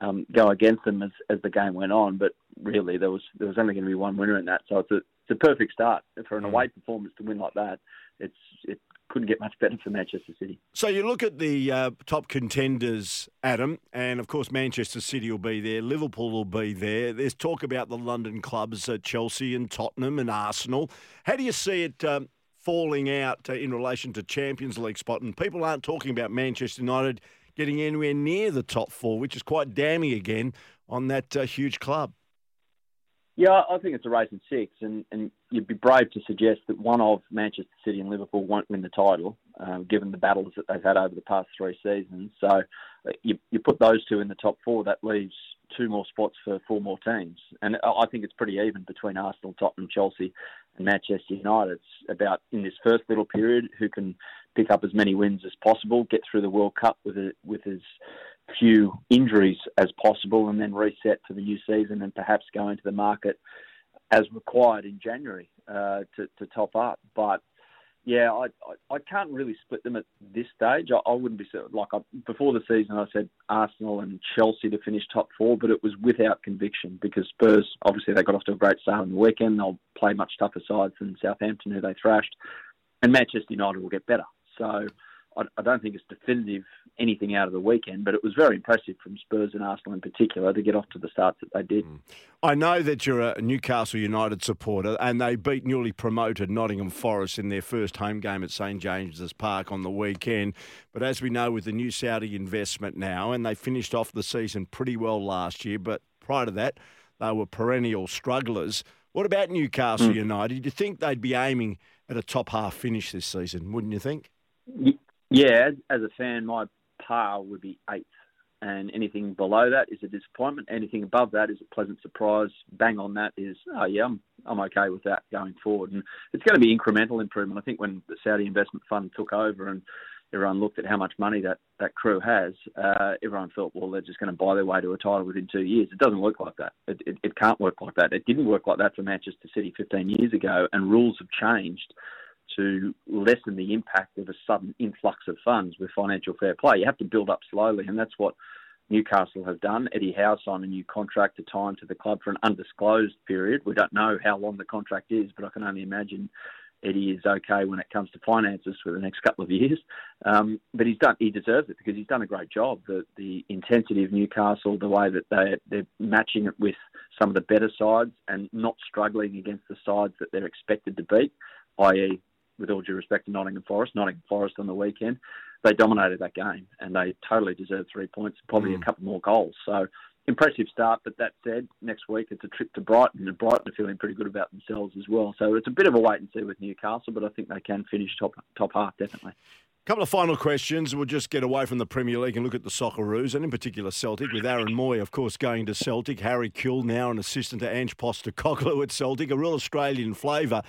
um, 0.00 0.26
go 0.32 0.48
against 0.48 0.84
them 0.84 1.02
as, 1.02 1.10
as 1.30 1.38
the 1.42 1.50
game 1.50 1.74
went 1.74 1.92
on. 1.92 2.16
But 2.16 2.32
really, 2.60 2.98
there 2.98 3.10
was 3.10 3.22
there 3.38 3.48
was 3.48 3.58
only 3.58 3.74
going 3.74 3.84
to 3.84 3.90
be 3.90 3.94
one 3.94 4.16
winner 4.16 4.38
in 4.38 4.44
that, 4.46 4.62
so 4.68 4.78
it's 4.78 4.90
a 4.90 4.96
it's 4.96 5.30
a 5.30 5.34
perfect 5.34 5.72
start 5.72 6.02
for 6.28 6.36
an 6.36 6.44
mm. 6.44 6.48
away 6.48 6.68
performance 6.68 7.14
to 7.18 7.24
win 7.24 7.38
like 7.38 7.54
that. 7.54 7.78
It's 8.18 8.34
it 8.64 8.80
couldn't 9.08 9.28
get 9.28 9.40
much 9.40 9.52
better 9.60 9.76
for 9.84 9.90
Manchester 9.90 10.32
City. 10.38 10.58
So 10.72 10.88
you 10.88 11.06
look 11.06 11.22
at 11.22 11.38
the 11.38 11.70
uh, 11.70 11.90
top 12.06 12.28
contenders, 12.28 13.28
Adam, 13.42 13.78
and 13.92 14.18
of 14.20 14.26
course 14.26 14.50
Manchester 14.50 15.00
City 15.00 15.30
will 15.30 15.38
be 15.38 15.60
there, 15.60 15.82
Liverpool 15.82 16.30
will 16.30 16.46
be 16.46 16.72
there. 16.72 17.12
There's 17.12 17.34
talk 17.34 17.62
about 17.62 17.88
the 17.88 17.98
London 17.98 18.40
clubs, 18.40 18.88
uh, 18.88 18.98
Chelsea 19.02 19.54
and 19.54 19.70
Tottenham 19.70 20.18
and 20.18 20.30
Arsenal. 20.30 20.90
How 21.24 21.36
do 21.36 21.42
you 21.42 21.52
see 21.52 21.84
it? 21.84 22.04
Um, 22.04 22.28
falling 22.62 23.10
out 23.10 23.50
uh, 23.50 23.54
in 23.54 23.74
relation 23.74 24.12
to 24.12 24.22
Champions 24.22 24.78
League 24.78 24.96
spot, 24.96 25.20
and 25.20 25.36
people 25.36 25.64
aren't 25.64 25.82
talking 25.82 26.12
about 26.12 26.30
Manchester 26.30 26.80
United 26.80 27.20
getting 27.56 27.80
anywhere 27.80 28.14
near 28.14 28.50
the 28.50 28.62
top 28.62 28.90
four, 28.90 29.18
which 29.18 29.36
is 29.36 29.42
quite 29.42 29.74
damning 29.74 30.12
again 30.12 30.52
on 30.88 31.08
that 31.08 31.36
uh, 31.36 31.42
huge 31.42 31.80
club. 31.80 32.12
Yeah, 33.34 33.62
I 33.70 33.78
think 33.78 33.94
it's 33.94 34.04
a 34.04 34.10
race 34.10 34.28
in 34.30 34.42
six, 34.50 34.72
and, 34.82 35.06
and 35.10 35.30
you'd 35.50 35.66
be 35.66 35.72
brave 35.74 36.10
to 36.12 36.20
suggest 36.26 36.60
that 36.68 36.78
one 36.78 37.00
of 37.00 37.22
Manchester 37.30 37.70
City 37.82 37.98
and 37.98 38.10
Liverpool 38.10 38.44
won't 38.44 38.68
win 38.68 38.82
the 38.82 38.90
title, 38.90 39.38
uh, 39.58 39.78
given 39.78 40.10
the 40.10 40.18
battles 40.18 40.52
that 40.56 40.66
they've 40.68 40.82
had 40.82 40.98
over 40.98 41.14
the 41.14 41.22
past 41.22 41.48
three 41.56 41.78
seasons. 41.82 42.30
So 42.40 42.48
uh, 42.48 43.12
you, 43.22 43.38
you 43.50 43.58
put 43.58 43.78
those 43.78 44.04
two 44.04 44.20
in 44.20 44.28
the 44.28 44.34
top 44.34 44.58
four, 44.62 44.84
that 44.84 44.98
leaves 45.02 45.34
two 45.78 45.88
more 45.88 46.04
spots 46.10 46.36
for 46.44 46.60
four 46.68 46.82
more 46.82 46.98
teams. 46.98 47.38
And 47.62 47.78
I 47.82 48.04
think 48.10 48.22
it's 48.22 48.34
pretty 48.34 48.58
even 48.58 48.84
between 48.86 49.16
Arsenal, 49.16 49.54
Tottenham, 49.58 49.88
Chelsea, 49.90 50.34
and 50.76 50.84
Manchester 50.84 51.34
United. 51.34 51.72
It's 51.72 52.10
about 52.10 52.42
in 52.52 52.62
this 52.62 52.74
first 52.84 53.04
little 53.08 53.24
period 53.24 53.68
who 53.78 53.88
can 53.88 54.14
pick 54.54 54.70
up 54.70 54.84
as 54.84 54.94
many 54.94 55.14
wins 55.14 55.42
as 55.44 55.52
possible, 55.62 56.04
get 56.04 56.20
through 56.30 56.42
the 56.42 56.50
World 56.50 56.74
Cup 56.74 56.98
with 57.04 57.16
a, 57.16 57.32
with 57.44 57.66
as 57.66 57.80
few 58.58 58.98
injuries 59.10 59.58
as 59.78 59.88
possible, 60.02 60.48
and 60.48 60.60
then 60.60 60.74
reset 60.74 61.20
for 61.26 61.34
the 61.34 61.42
new 61.42 61.58
season 61.66 62.02
and 62.02 62.14
perhaps 62.14 62.44
go 62.54 62.68
into 62.68 62.82
the 62.84 62.92
market 62.92 63.38
as 64.10 64.22
required 64.32 64.84
in 64.84 65.00
January 65.02 65.48
uh, 65.68 66.00
to, 66.16 66.28
to 66.38 66.46
top 66.54 66.76
up. 66.76 67.00
But 67.14 67.40
yeah, 68.04 68.32
I, 68.32 68.46
I, 68.46 68.94
I 68.94 68.98
can't 69.08 69.30
really 69.30 69.56
split 69.64 69.82
them 69.84 69.96
at 69.96 70.04
this 70.34 70.46
stage. 70.54 70.88
I, 70.92 70.98
I 71.08 71.14
wouldn't 71.14 71.38
be 71.38 71.46
like 71.72 71.88
I, 71.92 71.98
before 72.26 72.52
the 72.52 72.62
season. 72.68 72.96
I 72.96 73.06
said 73.12 73.28
Arsenal 73.48 74.00
and 74.00 74.20
Chelsea 74.36 74.68
to 74.70 74.78
finish 74.84 75.04
top 75.12 75.28
four, 75.38 75.56
but 75.56 75.70
it 75.70 75.82
was 75.82 75.92
without 76.02 76.42
conviction 76.42 76.98
because 77.00 77.28
Spurs 77.28 77.68
obviously 77.82 78.14
they 78.14 78.22
got 78.22 78.34
off 78.34 78.44
to 78.44 78.52
a 78.52 78.56
great 78.56 78.78
start 78.80 79.00
on 79.00 79.10
the 79.10 79.16
weekend. 79.16 79.58
They'll 79.58 79.78
play 79.96 80.14
much 80.14 80.32
tougher 80.38 80.60
sides 80.66 80.94
than 80.98 81.16
Southampton, 81.22 81.72
who 81.72 81.80
they 81.80 81.94
thrashed, 82.00 82.34
and 83.02 83.12
Manchester 83.12 83.46
United 83.50 83.80
will 83.80 83.88
get 83.88 84.06
better. 84.06 84.24
So 84.62 84.86
I, 85.36 85.42
I 85.58 85.62
don't 85.62 85.82
think 85.82 85.96
it's 85.96 86.04
definitive 86.08 86.62
anything 86.98 87.34
out 87.34 87.46
of 87.46 87.52
the 87.52 87.60
weekend, 87.60 88.04
but 88.04 88.14
it 88.14 88.22
was 88.22 88.34
very 88.36 88.56
impressive 88.56 88.94
from 89.02 89.16
Spurs 89.16 89.50
and 89.54 89.62
Arsenal 89.62 89.94
in 89.94 90.00
particular 90.00 90.52
to 90.52 90.62
get 90.62 90.76
off 90.76 90.88
to 90.90 90.98
the 90.98 91.08
starts 91.08 91.38
that 91.40 91.52
they 91.52 91.62
did. 91.62 91.84
Mm. 91.84 91.98
I 92.42 92.54
know 92.54 92.82
that 92.82 93.06
you're 93.06 93.20
a 93.20 93.40
Newcastle 93.40 93.98
United 93.98 94.44
supporter, 94.44 94.96
and 95.00 95.20
they 95.20 95.36
beat 95.36 95.66
newly 95.66 95.90
promoted 95.92 96.50
Nottingham 96.50 96.90
Forest 96.90 97.38
in 97.38 97.48
their 97.48 97.62
first 97.62 97.96
home 97.96 98.20
game 98.20 98.44
at 98.44 98.50
St 98.50 98.80
James's 98.80 99.32
Park 99.32 99.72
on 99.72 99.82
the 99.82 99.90
weekend. 99.90 100.54
But 100.92 101.02
as 101.02 101.22
we 101.22 101.30
know, 101.30 101.50
with 101.50 101.64
the 101.64 101.72
new 101.72 101.90
Saudi 101.90 102.36
investment 102.36 102.96
now, 102.96 103.32
and 103.32 103.44
they 103.44 103.54
finished 103.54 103.94
off 103.94 104.12
the 104.12 104.22
season 104.22 104.66
pretty 104.66 104.96
well 104.96 105.24
last 105.24 105.64
year, 105.64 105.78
but 105.78 106.02
prior 106.20 106.46
to 106.46 106.52
that, 106.52 106.78
they 107.20 107.32
were 107.32 107.46
perennial 107.46 108.06
strugglers. 108.06 108.84
What 109.12 109.26
about 109.26 109.50
Newcastle 109.50 110.08
mm. 110.08 110.16
United? 110.16 110.62
Do 110.62 110.66
you 110.66 110.70
think 110.70 111.00
they'd 111.00 111.20
be 111.20 111.34
aiming 111.34 111.78
at 112.08 112.16
a 112.16 112.22
top 112.22 112.50
half 112.50 112.74
finish 112.74 113.12
this 113.12 113.26
season, 113.26 113.72
wouldn't 113.72 113.92
you 113.92 113.98
think? 113.98 114.31
Yeah, 115.30 115.70
as, 115.88 116.02
a 116.02 116.08
fan, 116.18 116.44
my 116.46 116.66
par 117.06 117.42
would 117.42 117.60
be 117.60 117.78
eighth, 117.90 118.06
and 118.60 118.90
anything 118.94 119.34
below 119.34 119.70
that 119.70 119.86
is 119.90 119.98
a 120.02 120.08
disappointment. 120.08 120.68
Anything 120.70 121.02
above 121.02 121.32
that 121.32 121.50
is 121.50 121.56
a 121.60 121.74
pleasant 121.74 122.00
surprise. 122.02 122.50
Bang 122.72 122.98
on 122.98 123.14
that 123.14 123.32
is, 123.36 123.56
oh 123.74 123.86
yeah, 123.86 124.04
I'm, 124.04 124.20
I'm 124.46 124.60
okay 124.60 124.88
with 124.88 125.02
that 125.04 125.24
going 125.32 125.54
forward. 125.64 125.92
And 125.92 126.02
it's 126.32 126.44
going 126.44 126.60
to 126.60 126.64
be 126.64 126.76
incremental 126.76 127.20
improvement. 127.20 127.58
I 127.58 127.62
think 127.64 127.80
when 127.80 128.02
the 128.08 128.16
Saudi 128.22 128.46
Investment 128.46 128.84
Fund 128.88 129.10
took 129.16 129.32
over 129.32 129.68
and 129.68 129.82
everyone 130.32 130.60
looked 130.60 130.78
at 130.78 130.86
how 130.86 130.96
much 130.96 131.12
money 131.18 131.40
that, 131.40 131.58
that 131.80 131.94
crew 131.94 132.20
has, 132.20 132.52
uh, 132.76 133.14
everyone 133.24 133.50
felt, 133.54 133.72
well, 133.74 133.90
they're 133.90 134.00
just 134.00 134.18
going 134.18 134.30
to 134.30 134.36
buy 134.36 134.54
their 134.54 134.64
way 134.64 134.80
to 134.80 134.92
a 134.92 134.98
title 134.98 135.24
within 135.24 135.48
two 135.50 135.62
years. 135.62 135.88
It 135.90 135.98
doesn't 135.98 136.20
work 136.20 136.38
like 136.38 136.56
that. 136.58 136.72
It, 136.86 137.00
it, 137.06 137.18
it 137.24 137.36
can't 137.36 137.58
work 137.58 137.80
like 137.80 137.94
that. 137.96 138.12
It 138.12 138.24
didn't 138.26 138.46
work 138.46 138.66
like 138.66 138.78
that 138.78 138.94
for 138.94 139.02
Manchester 139.02 139.48
City 139.54 139.74
15 139.76 140.08
years 140.08 140.32
ago, 140.32 140.68
and 140.72 140.90
rules 140.90 141.18
have 141.18 141.28
changed 141.30 141.92
to 142.56 142.94
lessen 143.06 143.56
the 143.56 143.72
impact 143.72 144.18
of 144.18 144.28
a 144.28 144.34
sudden 144.46 144.74
influx 144.78 145.18
of 145.28 145.36
funds 145.44 145.76
with 145.78 145.90
financial 145.94 146.34
fair 146.38 146.54
play. 146.54 146.78
You 146.78 146.86
have 146.86 146.98
to 146.98 147.04
build 147.04 147.30
up 147.30 147.40
slowly, 147.50 147.86
and 147.86 147.98
that's 147.98 148.18
what 148.18 148.34
Newcastle 148.90 149.44
have 149.44 149.60
done. 149.60 149.88
Eddie 149.92 150.14
Howe 150.16 150.38
signed 150.44 150.64
a 150.64 150.66
new 150.66 150.84
contract 150.84 151.36
to 151.36 151.42
time 151.42 151.76
to 151.76 151.86
the 151.86 151.94
club 151.94 152.20
for 152.22 152.30
an 152.30 152.36
undisclosed 152.42 153.16
period. 153.26 153.62
We 153.64 153.74
don't 153.74 153.92
know 153.92 154.18
how 154.22 154.36
long 154.36 154.56
the 154.56 154.64
contract 154.64 155.10
is, 155.10 155.30
but 155.34 155.44
I 155.44 155.48
can 155.48 155.62
only 155.62 155.82
imagine 155.82 156.28
Eddie 156.84 157.10
is 157.10 157.24
okay 157.24 157.64
when 157.64 157.78
it 157.78 157.86
comes 157.92 158.10
to 158.10 158.18
finances 158.26 158.76
for 158.82 158.92
the 158.92 158.98
next 158.98 159.20
couple 159.20 159.44
of 159.44 159.50
years. 159.50 159.78
Um, 160.24 160.60
but 160.74 160.86
he's 160.86 160.98
done, 160.98 161.16
he 161.18 161.30
deserves 161.30 161.70
it 161.70 161.78
because 161.78 161.96
he's 161.96 162.06
done 162.06 162.22
a 162.22 162.26
great 162.26 162.50
job. 162.50 162.80
The, 162.86 163.04
the 163.16 163.44
intensity 163.48 164.04
of 164.04 164.12
Newcastle, 164.12 164.78
the 164.78 164.88
way 164.88 165.08
that 165.10 165.24
they, 165.30 165.56
they're 165.68 165.86
matching 165.98 166.46
it 166.46 166.58
with 166.58 166.74
some 167.20 167.28
of 167.28 167.34
the 167.34 167.40
better 167.40 167.70
sides 167.78 168.10
and 168.28 168.48
not 168.52 168.76
struggling 168.88 169.36
against 169.36 169.64
the 169.68 169.76
sides 169.86 170.14
that 170.20 170.32
they're 170.32 170.46
expected 170.46 170.96
to 170.96 171.04
beat, 171.04 171.32
i.e., 171.78 172.20
with 172.62 172.70
all 172.70 172.80
due 172.80 172.94
respect 172.94 173.26
to 173.26 173.30
Nottingham 173.30 173.64
Forest, 173.68 173.94
Nottingham 173.94 174.22
Forest 174.26 174.54
on 174.58 174.66
the 174.66 174.74
weekend, 174.74 175.18
they 175.62 175.74
dominated 175.74 176.20
that 176.20 176.34
game 176.34 176.66
and 176.80 176.96
they 176.96 177.14
totally 177.28 177.54
deserved 177.54 177.90
three 177.92 178.06
points, 178.06 178.38
probably 178.48 178.70
mm. 178.70 178.80
a 178.80 178.84
couple 178.84 179.04
more 179.04 179.20
goals. 179.20 179.54
So 179.66 179.86
impressive 180.26 180.66
start. 180.70 181.00
But 181.04 181.16
that 181.18 181.32
said, 181.44 181.68
next 181.82 182.08
week 182.08 182.28
it's 182.30 182.44
a 182.44 182.48
trip 182.48 182.72
to 182.74 182.80
Brighton, 182.80 183.28
and 183.28 183.36
Brighton 183.36 183.68
are 183.68 183.74
feeling 183.76 183.98
pretty 183.98 184.14
good 184.14 184.26
about 184.26 184.50
themselves 184.50 184.94
as 184.96 185.04
well. 185.08 185.34
So 185.38 185.54
it's 185.56 185.66
a 185.66 185.70
bit 185.70 185.86
of 185.86 185.94
a 185.94 186.00
wait 186.00 186.20
and 186.20 186.28
see 186.34 186.42
with 186.42 186.60
Newcastle, 186.60 187.12
but 187.12 187.24
I 187.24 187.28
think 187.28 187.48
they 187.48 187.60
can 187.60 187.84
finish 187.90 188.10
top 188.18 188.32
top 188.56 188.70
half 188.74 188.96
definitely. 188.96 189.32
Couple 189.84 190.04
of 190.04 190.08
final 190.08 190.36
questions. 190.36 190.94
We'll 190.94 191.06
just 191.06 191.28
get 191.28 191.42
away 191.42 191.66
from 191.66 191.78
the 191.78 191.86
Premier 191.86 192.16
League 192.20 192.36
and 192.36 192.44
look 192.44 192.54
at 192.54 192.62
the 192.62 192.70
Socceroos, 192.70 193.34
and 193.34 193.44
in 193.44 193.50
particular 193.50 193.90
Celtic, 193.90 194.30
with 194.30 194.46
Aaron 194.46 194.68
Mooy, 194.68 195.02
of 195.02 195.10
course, 195.10 195.36
going 195.36 195.66
to 195.66 195.74
Celtic. 195.74 196.20
Harry 196.20 196.50
Kewell, 196.50 196.84
now 196.84 197.10
an 197.10 197.18
assistant 197.18 197.62
to 197.62 197.68
Ange 197.68 197.96
Postecoglou 197.96 198.80
at 198.84 198.92
Celtic, 198.92 199.32
a 199.32 199.36
real 199.36 199.54
Australian 199.54 200.14
flavour. 200.14 200.62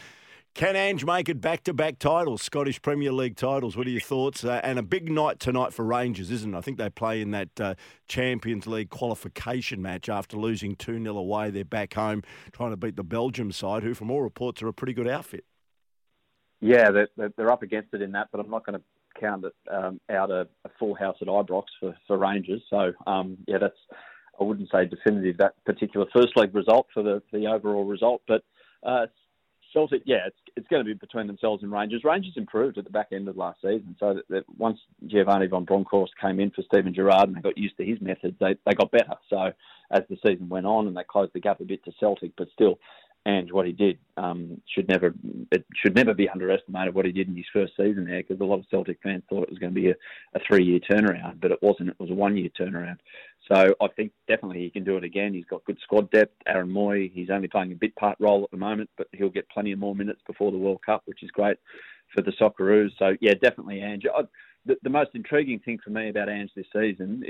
Can 0.56 0.76
Ange 0.76 1.04
make 1.04 1.30
it 1.30 1.42
back 1.42 1.64
to 1.64 1.74
back 1.74 1.98
titles, 1.98 2.44
Scottish 2.44 2.80
Premier 2.80 3.12
League 3.12 3.36
titles? 3.36 3.76
What 3.76 3.88
are 3.88 3.90
your 3.90 4.00
thoughts? 4.00 4.44
Uh, 4.44 4.62
and 4.64 4.78
a 4.78 4.84
big 4.84 5.12
night 5.12 5.40
tonight 5.40 5.74
for 5.74 5.84
Rangers, 5.84 6.30
isn't 6.30 6.54
it? 6.54 6.58
I 6.58 6.62
think 6.62 6.78
they 6.78 6.92
play 6.92 7.22
in 7.22 7.32
that 7.32 7.60
uh, 7.60 7.74
Champions 8.08 8.68
League 8.68 8.92
qualification 8.92 9.82
match 9.82 10.10
after 10.10 10.38
losing 10.38 10.76
2 10.76 11.02
0 11.02 11.18
away. 11.18 11.50
They're 11.50 11.66
back 11.66 11.96
home 11.96 12.22
trying 12.52 12.70
to 12.70 12.78
beat 12.78 12.96
the 12.96 13.04
Belgium 13.04 13.52
side, 13.52 13.82
who, 13.82 13.96
from 13.96 14.12
all 14.12 14.22
reports, 14.22 14.62
are 14.62 14.68
a 14.68 14.74
pretty 14.74 14.94
good 14.94 15.08
outfit. 15.08 15.44
Yeah, 16.62 16.92
they're, 16.92 17.32
they're 17.36 17.52
up 17.52 17.64
against 17.64 17.92
it 17.96 18.04
in 18.04 18.12
that, 18.12 18.28
but 18.32 18.40
I'm 18.40 18.52
not 18.52 18.64
going 18.64 18.78
to 18.78 19.20
count 19.20 19.46
it 19.46 19.56
um, 19.74 20.00
out 20.12 20.30
a, 20.30 20.48
a, 20.66 20.70
full 20.78 20.94
house 20.94 21.18
at 21.20 21.28
Ibrox 21.28 21.64
for, 21.80 21.98
for 22.06 22.20
Rangers. 22.20 22.62
So, 22.70 22.94
um, 23.08 23.38
yeah, 23.48 23.58
that's, 23.58 23.78
I 24.40 24.44
wouldn't 24.44 24.70
say 24.72 24.86
definitive 24.86 25.38
that 25.38 25.56
particular 25.66 26.06
first 26.14 26.38
leg 26.38 26.54
result 26.54 26.86
for 26.94 27.02
the, 27.02 27.24
the 27.32 27.48
overall 27.48 27.86
result, 27.86 28.22
but 28.28 28.44
uh, 28.84 29.08
Celtic, 29.74 30.04
yeah, 30.06 30.28
it's 30.28 30.38
it's 30.56 30.68
going 30.68 30.82
to 30.82 30.86
be 30.86 30.94
between 30.94 31.28
themselves 31.28 31.64
and 31.64 31.72
Rangers. 31.72 32.04
Rangers 32.04 32.34
improved 32.36 32.78
at 32.78 32.84
the 32.84 32.92
back 32.92 33.08
end 33.12 33.28
of 33.28 33.36
last 33.36 33.62
season, 33.62 33.96
so 34.00 34.14
that, 34.14 34.28
that 34.30 34.44
once 34.58 34.80
Giovanni 35.08 35.48
van 35.48 35.66
Bronckhorst 35.66 36.14
came 36.22 36.40
in 36.40 36.52
for 36.52 36.62
Steven 36.62 36.94
Gerrard 36.94 37.28
and 37.28 37.36
they 37.36 37.42
got 37.42 37.58
used 37.58 37.78
to 37.78 37.86
his 37.86 38.00
methods, 38.00 38.36
they 38.40 38.56
they 38.66 38.74
got 38.74 38.92
better. 38.92 39.16
So 39.30 39.52
as 39.92 40.04
the 40.10 40.18
season 40.26 40.50
went 40.50 40.66
on 40.66 40.88
and 40.88 40.96
they 40.96 41.04
closed 41.04 41.34
the 41.34 41.40
gap 41.40 41.60
a 41.60 41.66
bit 41.66 41.84
to 41.86 41.92
Celtic, 42.00 42.32
but 42.38 42.48
still, 42.54 42.80
and 43.26 43.52
what 43.52 43.66
he 43.66 43.72
did 43.72 43.98
um, 44.18 44.62
should 44.68 44.88
never 44.90 45.14
it 45.52 45.66
should 45.76 45.96
never 45.96 46.14
be 46.14 46.28
underestimated. 46.28 46.94
What 46.94 47.06
he 47.06 47.12
did 47.12 47.30
in 47.30 47.36
his 47.36 47.46
first 47.54 47.74
season 47.78 48.06
there, 48.06 48.22
because 48.22 48.40
a 48.42 48.44
lot 48.44 48.60
of 48.60 48.66
Celtic 48.70 49.00
fans 49.02 49.24
thought 49.30 49.44
it 49.44 49.50
was 49.50 49.60
going 49.60 49.74
to 49.74 49.80
be 49.80 49.90
a, 49.90 49.96
a 50.36 50.40
three 50.46 50.64
year 50.64 50.80
turnaround, 50.80 51.40
but 51.40 51.52
it 51.52 51.62
wasn't. 51.62 51.90
It 51.90 52.00
was 52.00 52.10
a 52.10 52.16
one 52.16 52.36
year 52.36 52.50
turnaround. 52.60 52.98
So 53.52 53.76
I 53.82 53.88
think 53.96 54.12
definitely 54.28 54.60
he 54.60 54.70
can 54.70 54.84
do 54.84 54.98
it 54.98 55.04
again. 55.04 55.34
He's 55.34 55.46
got 55.46 55.66
good 55.66 55.80
squad 55.84 56.12
depth. 56.12 56.36
Aaron 56.48 56.70
Mooy, 56.70 57.12
he's 57.12 57.30
only 57.30 57.48
playing 57.48 57.72
a 57.72 57.76
bit 57.76 57.96
part 57.96 58.18
role 58.20 58.44
at 58.44 58.52
the 58.52 58.58
moment, 58.58 58.90
but 58.98 59.08
he'll 59.12 59.30
get 59.30 59.50
plenty 59.50 59.72
of 59.72 59.80
more 59.80 59.96
minutes 59.96 60.22
before 60.28 60.52
the 60.52 60.58
World 60.58 60.82
Cup, 60.86 61.04
which 61.06 61.24
is 61.24 61.32
great 61.32 61.58
for 62.14 62.22
the 62.22 62.32
Socceroos. 62.32 62.92
So 62.98 63.16
yeah, 63.22 63.34
definitely 63.34 63.82
Ange. 63.82 64.06
I, 64.14 64.24
the, 64.66 64.78
the, 64.84 64.90
most 64.90 65.10
intriguing 65.14 65.60
thing 65.60 65.80
for 65.84 65.90
me 65.90 66.10
about 66.10 66.30
Ange 66.30 66.52
this 66.56 66.66
season, 66.72 67.24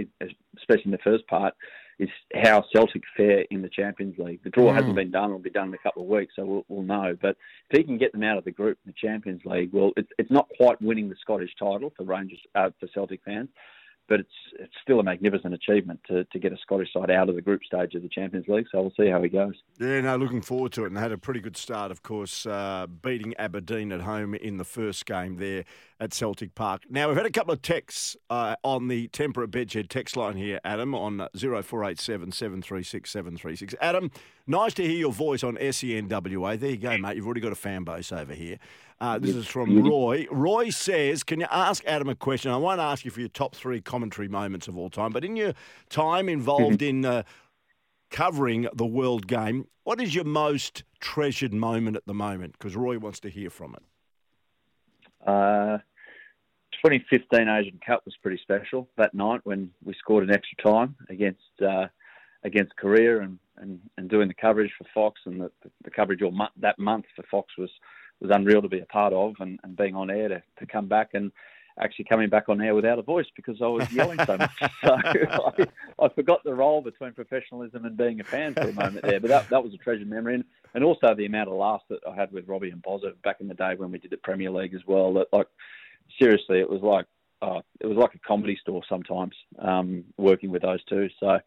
especially 0.58 0.86
in 0.86 0.92
the 0.92 1.00
first 1.00 1.26
part, 1.28 1.56
is 2.00 2.10
how 2.36 2.64
Celtic 2.72 3.04
fare 3.16 3.46
in 3.50 3.62
the 3.62 3.70
Champions 3.70 4.18
League. 4.18 4.44
The 4.44 4.50
draw 4.50 4.72
mm. 4.72 4.76
hasn't 4.76 4.96
been 4.96 5.12
done; 5.12 5.26
it'll 5.26 5.40
be 5.40 5.50
done 5.50 5.70
in 5.70 5.74
a 5.74 5.80
couple 5.80 6.04
of 6.04 6.10
weeks, 6.10 6.34
so 6.36 6.46
we'll, 6.46 6.66
we'll, 6.68 6.84
know. 6.84 7.18
But 7.20 7.38
if 7.70 7.78
he 7.78 7.84
can 7.84 7.98
get 7.98 8.12
them 8.12 8.24
out 8.24 8.38
of 8.38 8.44
the 8.44 8.52
group 8.52 8.78
in 8.86 8.92
the 8.92 9.08
Champions 9.08 9.42
League, 9.46 9.72
well, 9.74 9.92
it's, 9.98 10.10
it's 10.18 10.32
not 10.32 10.48
quite 10.58 10.82
winning 10.82 11.10
the 11.10 11.16
Scottish 11.22 11.52
title 11.58 11.92
for 11.96 12.04
Rangers 12.04 12.40
uh, 12.56 12.70
for 12.80 12.88
Celtic 12.94 13.22
fans, 13.24 13.50
but 14.08 14.20
it's 14.20 14.30
it's 14.60 14.74
still 14.82 15.00
a 15.00 15.04
magnificent 15.04 15.54
achievement 15.54 16.00
to, 16.08 16.24
to 16.26 16.40
get 16.40 16.54
a 16.54 16.58
Scottish 16.58 16.94
side 16.94 17.10
out 17.10 17.30
of 17.30 17.36
the 17.36 17.42
group 17.42 17.62
stage 17.64 17.96
of 17.96 18.04
the 18.04 18.10
Champions 18.10 18.48
League. 18.48 18.68
So 18.72 18.82
we'll 18.82 18.94
see 18.98 19.10
how 19.10 19.22
he 19.22 19.30
goes. 19.30 19.56
Yeah, 19.80 20.02
no, 20.02 20.16
looking 20.16 20.42
forward 20.42 20.72
to 20.74 20.84
it, 20.84 20.88
and 20.88 20.98
had 20.98 21.12
a 21.12 21.18
pretty 21.18 21.40
good 21.40 21.58
start, 21.58 21.92
of 21.92 22.04
course, 22.04 22.46
uh, 22.46 22.88
beating 23.02 23.34
Aberdeen 23.38 23.92
at 23.92 24.02
home 24.02 24.36
in 24.36 24.58
the 24.58 24.66
first 24.66 25.06
game 25.06 25.38
there 25.38 25.66
at 26.00 26.14
Celtic 26.14 26.54
Park. 26.54 26.84
Now 26.90 27.08
we've 27.08 27.18
had 27.18 27.26
a 27.26 27.32
couple 27.32 27.54
of 27.54 27.62
texts 27.62 28.18
uh, 28.30 28.56
on 28.64 28.90
the 28.90 29.08
Temperate 29.08 29.52
Bedshed 29.52 29.90
text 29.90 30.18
line 30.18 30.36
here, 30.36 30.60
Adam, 30.64 30.94
on 30.94 31.28
0487 31.36 32.32
736 32.32 33.10
736. 33.10 33.76
Adam, 33.82 34.12
nice 34.46 34.74
to 34.76 34.84
hear 34.84 34.98
your 34.98 35.14
voice 35.14 35.44
on 35.44 35.56
SENWA. 35.56 36.60
There 36.60 36.70
you 36.70 36.78
go, 36.78 36.98
mate. 36.98 37.16
You've 37.16 37.26
already 37.26 37.42
got 37.42 37.54
a 37.54 37.56
fan 37.56 37.84
base 37.84 38.12
over 38.12 38.34
here. 38.34 38.60
Uh, 39.04 39.20
this 39.20 39.36
is 39.36 39.46
from 39.46 39.84
Roy. 39.84 40.26
Roy 40.32 40.70
says, 40.70 41.24
Can 41.24 41.42
you 41.42 41.48
ask 41.52 41.84
Adam 41.86 42.08
a 42.08 42.16
question? 42.16 42.52
I 42.52 42.56
won't 42.56 42.80
ask 42.80 43.04
you 43.04 43.12
for 43.12 43.20
your 43.20 43.28
top 43.28 43.54
three 43.54 43.82
commentary 43.82 44.30
moments 44.30 44.70
of 44.70 44.78
all 44.78 44.90
time, 44.90 45.12
but 45.12 45.26
in 45.26 45.36
your 45.36 45.52
time 45.90 46.30
involved 46.30 46.82
in 46.82 47.04
uh, 47.04 47.24
covering 48.12 48.70
the 48.74 48.86
World 48.86 49.28
Game, 49.28 49.68
what 49.84 50.00
is 50.00 50.16
your 50.16 50.24
most 50.24 50.86
treasured 51.02 51.54
moment 51.54 51.98
at 51.98 52.06
the 52.06 52.14
moment? 52.14 52.54
Because 52.54 52.78
Roy 52.78 52.98
wants 52.98 53.20
to 53.20 53.30
hear 53.30 53.50
from 53.50 53.76
it. 53.76 53.84
Uh, 55.28 55.80
2015 56.82 57.50
Asian 57.50 57.82
Cup 57.86 58.06
was 58.06 58.16
pretty 58.22 58.40
special 58.42 58.88
that 58.96 59.14
night 59.14 59.42
when 59.44 59.70
we 59.84 59.94
scored 59.96 60.24
an 60.24 60.34
extra 60.34 60.64
time 60.64 60.96
against 61.10 61.62
uh, 61.62 61.88
against 62.46 62.74
Korea 62.78 63.20
and, 63.20 63.38
and, 63.58 63.82
and 63.98 64.10
doing 64.10 64.30
the 64.30 64.34
coverage 64.34 64.72
for 64.78 64.86
Fox 64.94 65.20
and 65.26 65.42
the, 65.42 65.52
the 65.84 65.92
coverage 65.92 66.22
all 66.22 66.32
mo- 66.32 66.48
that 66.56 66.80
month 66.80 67.04
for 67.18 67.24
Fox 67.30 67.52
was 67.58 67.70
was 68.24 68.32
unreal 68.34 68.62
to 68.62 68.70
be 68.70 68.80
a 68.80 68.86
part 68.86 69.14
of 69.14 69.36
and, 69.40 69.60
and 69.64 69.76
being 69.76 69.96
on 69.96 70.10
air 70.10 70.30
to, 70.30 70.44
to 70.60 70.66
come 70.66 70.88
back 70.88 71.10
and 71.14 71.32
actually 71.80 72.06
coming 72.06 72.30
back 72.30 72.50
on 72.50 72.62
air 72.62 72.76
without 72.76 73.00
a 73.00 73.02
voice 73.02 73.26
because 73.36 73.62
I 73.62 73.68
was 73.68 73.92
yelling 73.92 74.20
so 74.26 74.38
much. 74.38 74.52
so 74.84 74.94
I, 75.04 75.68
I, 76.00 76.10
forgot 76.10 76.44
the 76.44 76.54
role 76.54 76.82
between 76.82 77.14
professionalism 77.14 77.86
and 77.86 77.98
being 77.98 78.20
a 78.20 78.24
fan 78.24 78.54
for 78.54 78.70
a 78.70 78.74
moment 78.74 79.04
there. 79.04 79.20
But 79.20 79.30
that, 79.30 79.50
that 79.50 79.64
was 79.64 79.74
a 79.74 79.78
treasured 79.78 80.10
memory. 80.10 80.36
And, 80.36 80.46
and 80.74 80.84
also 80.84 81.14
the 81.16 81.26
amount 81.26 81.50
of 81.50 81.56
laughs 81.56 81.84
that 81.90 82.00
I 82.08 82.16
had 82.16 82.32
with 82.32 82.48
Robbie 82.48 82.70
and 82.70 82.82
Bozza 82.82 83.14
back 83.24 83.38
in 83.40 83.48
the 83.48 83.54
day 83.54 83.74
when 83.76 83.92
we 83.92 83.98
did 83.98 84.12
the 84.12 84.18
Premier 84.18 84.52
League 84.52 84.74
as 84.74 84.82
well. 84.86 85.14
That 85.14 85.28
like 85.34 85.48
seriously, 86.20 86.60
it 86.60 86.70
was 86.70 86.82
like 86.82 87.06
uh, 87.42 87.62
it 87.80 87.88
was 87.88 87.98
like 87.98 88.14
a 88.14 88.20
comedy 88.20 88.58
store 88.62 88.82
sometimes 88.88 89.36
um, 89.60 90.04
working 90.18 90.50
with 90.52 90.62
those 90.62 90.84
two. 90.86 91.10
So 91.20 91.40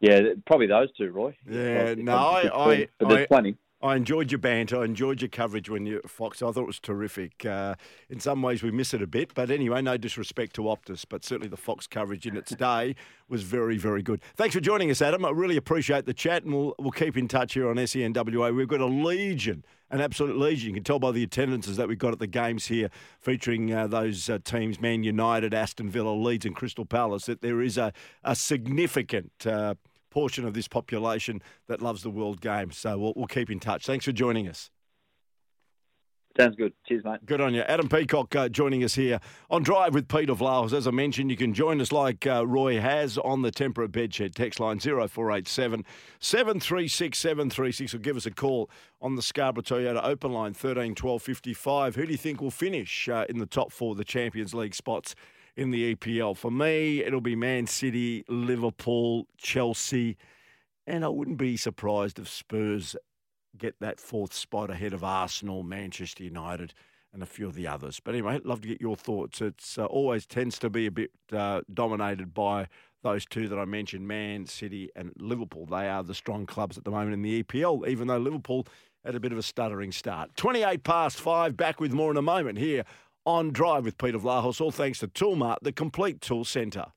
yeah, 0.00 0.20
probably 0.46 0.66
those 0.66 0.88
two, 0.96 1.10
Roy. 1.10 1.36
Yeah, 1.48 1.94
no, 1.96 2.16
I, 2.16 2.70
I, 2.70 2.88
but 2.98 3.08
there's 3.08 3.22
I, 3.22 3.26
plenty. 3.26 3.56
I 3.82 3.96
enjoyed 3.96 4.30
your 4.30 4.38
banter. 4.38 4.80
I 4.80 4.84
enjoyed 4.84 5.20
your 5.20 5.28
coverage 5.28 5.68
when 5.68 5.86
you 5.86 6.00
Fox. 6.06 6.40
I 6.40 6.52
thought 6.52 6.62
it 6.62 6.66
was 6.66 6.78
terrific. 6.78 7.44
Uh, 7.44 7.74
in 8.08 8.20
some 8.20 8.40
ways, 8.40 8.62
we 8.62 8.70
miss 8.70 8.94
it 8.94 9.02
a 9.02 9.08
bit, 9.08 9.34
but 9.34 9.50
anyway, 9.50 9.82
no 9.82 9.96
disrespect 9.96 10.54
to 10.54 10.62
Optus, 10.62 11.04
but 11.08 11.24
certainly 11.24 11.48
the 11.48 11.56
Fox 11.56 11.88
coverage 11.88 12.24
in 12.24 12.36
its 12.36 12.50
day 12.56 12.94
was 13.28 13.42
very, 13.42 13.76
very 13.76 14.02
good. 14.02 14.22
Thanks 14.36 14.54
for 14.54 14.60
joining 14.60 14.90
us, 14.90 15.02
Adam. 15.02 15.24
I 15.24 15.30
really 15.30 15.56
appreciate 15.56 16.06
the 16.06 16.14
chat, 16.14 16.44
and 16.44 16.54
we'll 16.54 16.74
we'll 16.78 16.92
keep 16.92 17.16
in 17.16 17.26
touch 17.26 17.54
here 17.54 17.68
on 17.68 17.76
SENWA. 17.76 18.54
We've 18.54 18.68
got 18.68 18.80
a 18.80 18.86
legion, 18.86 19.64
an 19.90 20.00
absolute 20.00 20.36
legion. 20.38 20.68
You 20.68 20.74
can 20.74 20.84
tell 20.84 21.00
by 21.00 21.10
the 21.10 21.24
attendances 21.24 21.76
that 21.76 21.88
we've 21.88 21.98
got 21.98 22.12
at 22.12 22.20
the 22.20 22.28
games 22.28 22.66
here, 22.66 22.88
featuring 23.20 23.72
uh, 23.72 23.88
those 23.88 24.30
uh, 24.30 24.38
teams: 24.44 24.80
Man 24.80 25.02
United, 25.02 25.52
Aston 25.52 25.90
Villa, 25.90 26.12
Leeds, 26.12 26.46
and 26.46 26.54
Crystal 26.54 26.86
Palace. 26.86 27.26
That 27.26 27.40
there 27.40 27.60
is 27.60 27.76
a 27.78 27.92
a 28.22 28.36
significant 28.36 29.32
uh, 29.44 29.74
portion 30.12 30.44
of 30.44 30.54
this 30.54 30.68
population 30.68 31.42
that 31.68 31.80
loves 31.80 32.02
the 32.02 32.10
world 32.10 32.40
game. 32.40 32.70
So 32.70 32.98
we'll, 32.98 33.12
we'll 33.16 33.26
keep 33.26 33.50
in 33.50 33.60
touch. 33.60 33.86
Thanks 33.86 34.04
for 34.04 34.12
joining 34.12 34.48
us. 34.48 34.70
Sounds 36.36 36.56
good. 36.56 36.72
Cheers, 36.88 37.04
mate. 37.04 37.24
Good 37.26 37.42
on 37.42 37.52
you. 37.52 37.60
Adam 37.62 37.88
Peacock 37.88 38.34
uh, 38.34 38.48
joining 38.48 38.82
us 38.84 38.94
here 38.94 39.20
on 39.50 39.62
Drive 39.62 39.92
with 39.92 40.08
Peter 40.08 40.34
Vlahos. 40.34 40.72
As 40.72 40.86
I 40.86 40.90
mentioned, 40.90 41.30
you 41.30 41.36
can 41.36 41.52
join 41.52 41.78
us 41.80 41.92
like 41.92 42.26
uh, 42.26 42.46
Roy 42.46 42.80
has 42.80 43.18
on 43.18 43.42
the 43.42 43.50
Temperate 43.50 43.92
Bedshed 43.92 44.34
text 44.34 44.58
line 44.58 44.78
0487 44.78 45.84
736 46.20 47.18
736 47.18 47.94
or 47.94 47.98
give 47.98 48.16
us 48.16 48.24
a 48.24 48.30
call 48.30 48.70
on 49.02 49.14
the 49.16 49.22
Scarborough 49.22 49.62
Toyota 49.62 50.02
open 50.02 50.32
line 50.32 50.54
13 50.54 50.94
12 50.94 51.22
55. 51.22 51.96
Who 51.96 52.06
do 52.06 52.12
you 52.12 52.18
think 52.18 52.40
will 52.40 52.50
finish 52.50 53.10
uh, 53.10 53.26
in 53.28 53.38
the 53.38 53.46
top 53.46 53.70
four 53.70 53.92
of 53.92 53.98
the 53.98 54.04
Champions 54.04 54.54
League 54.54 54.74
spots 54.74 55.14
in 55.56 55.70
the 55.70 55.94
EPL. 55.94 56.36
For 56.36 56.50
me, 56.50 57.02
it'll 57.02 57.20
be 57.20 57.36
Man 57.36 57.66
City, 57.66 58.24
Liverpool, 58.28 59.26
Chelsea, 59.36 60.16
and 60.86 61.04
I 61.04 61.08
wouldn't 61.08 61.38
be 61.38 61.56
surprised 61.56 62.18
if 62.18 62.28
Spurs 62.28 62.96
get 63.56 63.78
that 63.80 64.00
fourth 64.00 64.32
spot 64.32 64.70
ahead 64.70 64.92
of 64.92 65.04
Arsenal, 65.04 65.62
Manchester 65.62 66.24
United, 66.24 66.72
and 67.12 67.22
a 67.22 67.26
few 67.26 67.46
of 67.46 67.54
the 67.54 67.66
others. 67.66 68.00
But 68.00 68.14
anyway, 68.14 68.34
I'd 68.34 68.46
love 68.46 68.62
to 68.62 68.68
get 68.68 68.80
your 68.80 68.96
thoughts. 68.96 69.40
It's 69.42 69.76
uh, 69.76 69.84
always 69.84 70.26
tends 70.26 70.58
to 70.60 70.70
be 70.70 70.86
a 70.86 70.90
bit 70.90 71.10
uh, 71.30 71.60
dominated 71.72 72.32
by 72.32 72.68
those 73.02 73.26
two 73.26 73.48
that 73.48 73.58
I 73.58 73.64
mentioned, 73.64 74.08
Man 74.08 74.46
City 74.46 74.88
and 74.96 75.12
Liverpool. 75.18 75.66
They 75.66 75.88
are 75.88 76.02
the 76.02 76.14
strong 76.14 76.46
clubs 76.46 76.78
at 76.78 76.84
the 76.84 76.90
moment 76.90 77.14
in 77.14 77.22
the 77.22 77.42
EPL, 77.42 77.86
even 77.86 78.08
though 78.08 78.18
Liverpool 78.18 78.66
had 79.04 79.14
a 79.14 79.20
bit 79.20 79.32
of 79.32 79.38
a 79.38 79.42
stuttering 79.42 79.92
start. 79.92 80.34
28 80.36 80.84
past 80.84 81.20
five, 81.20 81.56
back 81.56 81.80
with 81.80 81.92
more 81.92 82.10
in 82.10 82.16
a 82.16 82.22
moment 82.22 82.58
here 82.58 82.84
on 83.24 83.50
Drive 83.50 83.84
with 83.84 83.98
Peter 83.98 84.18
Vlahos, 84.18 84.60
all 84.60 84.70
thanks 84.70 84.98
to 85.00 85.08
Toolmart, 85.08 85.58
the 85.62 85.72
complete 85.72 86.20
tool 86.20 86.44
centre. 86.44 86.92